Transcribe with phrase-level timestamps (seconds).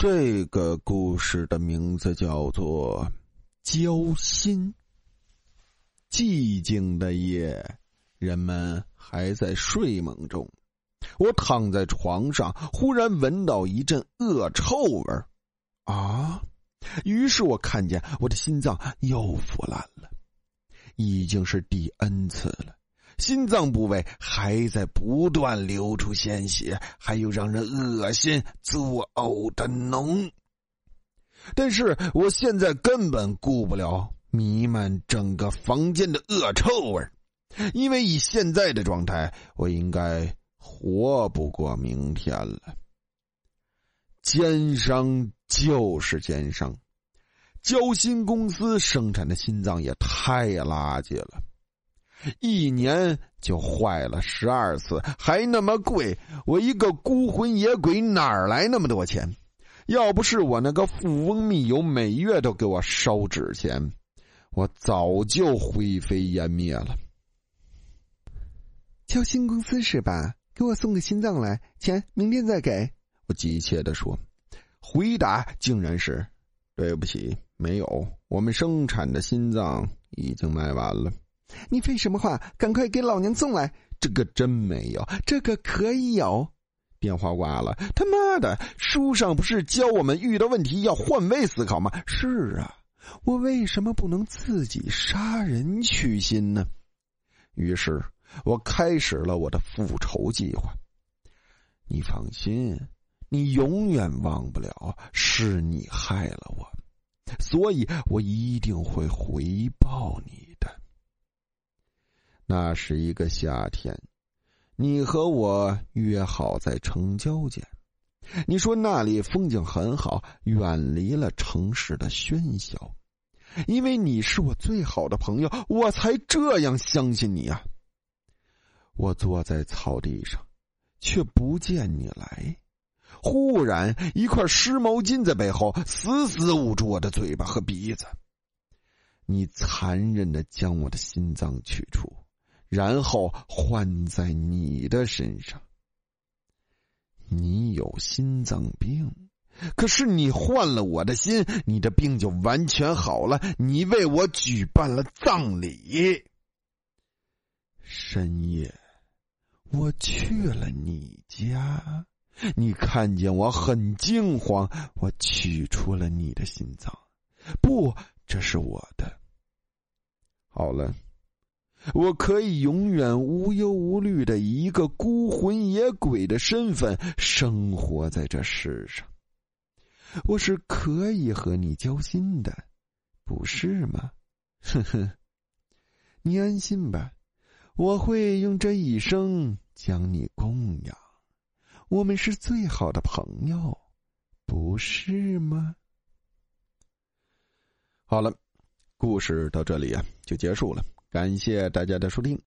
[0.00, 3.04] 这个故事的名字叫做
[3.62, 4.72] 《交心》。
[6.10, 7.76] 寂静的夜，
[8.16, 10.50] 人们还在睡梦中。
[11.18, 15.22] 我躺在床上，忽然闻到一阵恶臭味，
[15.84, 16.40] 啊！
[17.04, 20.08] 于是我看见我的心脏又腐烂了，
[20.96, 22.74] 已经是第 N 次了。
[23.20, 30.32] 心脏部位还在不断流出鲜血，还有让人恶心、作呕的脓。
[31.54, 37.06] 但是我现在根本顾不了弥漫整个房间的恶臭味
[37.72, 42.60] 因为以现在的状态，我应该活不过明天了。
[44.22, 46.76] 奸商就是奸商，
[47.62, 51.42] 交心公司生产的心脏也太垃圾了。
[52.40, 56.18] 一年就坏了十二次，还那么贵！
[56.46, 59.36] 我一个孤魂野鬼哪儿来那么多钱？
[59.86, 63.92] 要不是我那个富翁密友每月都给我烧纸钱，
[64.52, 66.96] 我早就灰飞烟灭了。
[69.06, 70.34] 交新公司是吧？
[70.54, 72.90] 给我送个心脏来，钱明天再给。
[73.26, 74.18] 我急切的说，
[74.80, 76.26] 回答竟然是
[76.76, 81.10] ：“对不起，没有，我们生产的心脏已经卖完了。”
[81.68, 82.40] 你废什么话？
[82.56, 83.72] 赶快给老娘送来！
[84.00, 86.48] 这个真没有，这个可以有。
[86.98, 87.74] 电话挂了。
[87.94, 91.90] 他妈的，书上不是教我们遇到问题要换位思考吗？
[92.06, 92.74] 是啊，
[93.24, 96.66] 我为什么不能自己杀人取心呢？
[97.54, 98.02] 于是
[98.44, 100.72] 我开始了我的复仇计划。
[101.88, 102.78] 你放心，
[103.28, 106.66] 你永远忘不了是你害了我，
[107.38, 110.49] 所以我一定会回报你。
[112.52, 113.96] 那是一个夏天，
[114.74, 117.64] 你和我约好在城郊见。
[118.48, 122.96] 你说那里风景很好，远离了城市的喧嚣。
[123.68, 127.62] 因为你是我最好的朋友，我才这样相信你啊。
[128.96, 130.44] 我坐在草地上，
[130.98, 132.56] 却不见你来。
[133.22, 138.06] 忽然，一块湿毛巾在背后死死捂住我的嘴巴和鼻子。
[139.24, 142.12] 你残忍的将我的心脏取出。
[142.70, 145.60] 然后换在你的身上。
[147.28, 149.12] 你有心脏病，
[149.76, 153.40] 可是你换了我的心，你的病就完全好了。
[153.58, 156.24] 你为我举办了葬礼。
[157.82, 158.72] 深夜，
[159.70, 162.06] 我去了你家，
[162.54, 166.96] 你看见我很惊慌，我取出了你的心脏。
[167.60, 167.92] 不，
[168.26, 169.18] 这是我的。
[170.48, 170.94] 好了。
[171.94, 179.06] 我可以永远无忧无虑的以一个孤魂野鬼的身份生活在这世上。
[180.24, 182.64] 我是可以和你交心的，
[183.24, 184.10] 不是吗？
[184.60, 185.16] 呵呵，
[186.22, 187.12] 你安心吧，
[187.76, 190.96] 我会用这一生将你供养。
[191.88, 193.78] 我们是最好的朋友，
[194.44, 195.74] 不是吗？
[198.04, 198.36] 好了，
[198.96, 200.84] 故事到这里啊就结束了。
[201.10, 202.38] 感谢大家的收听。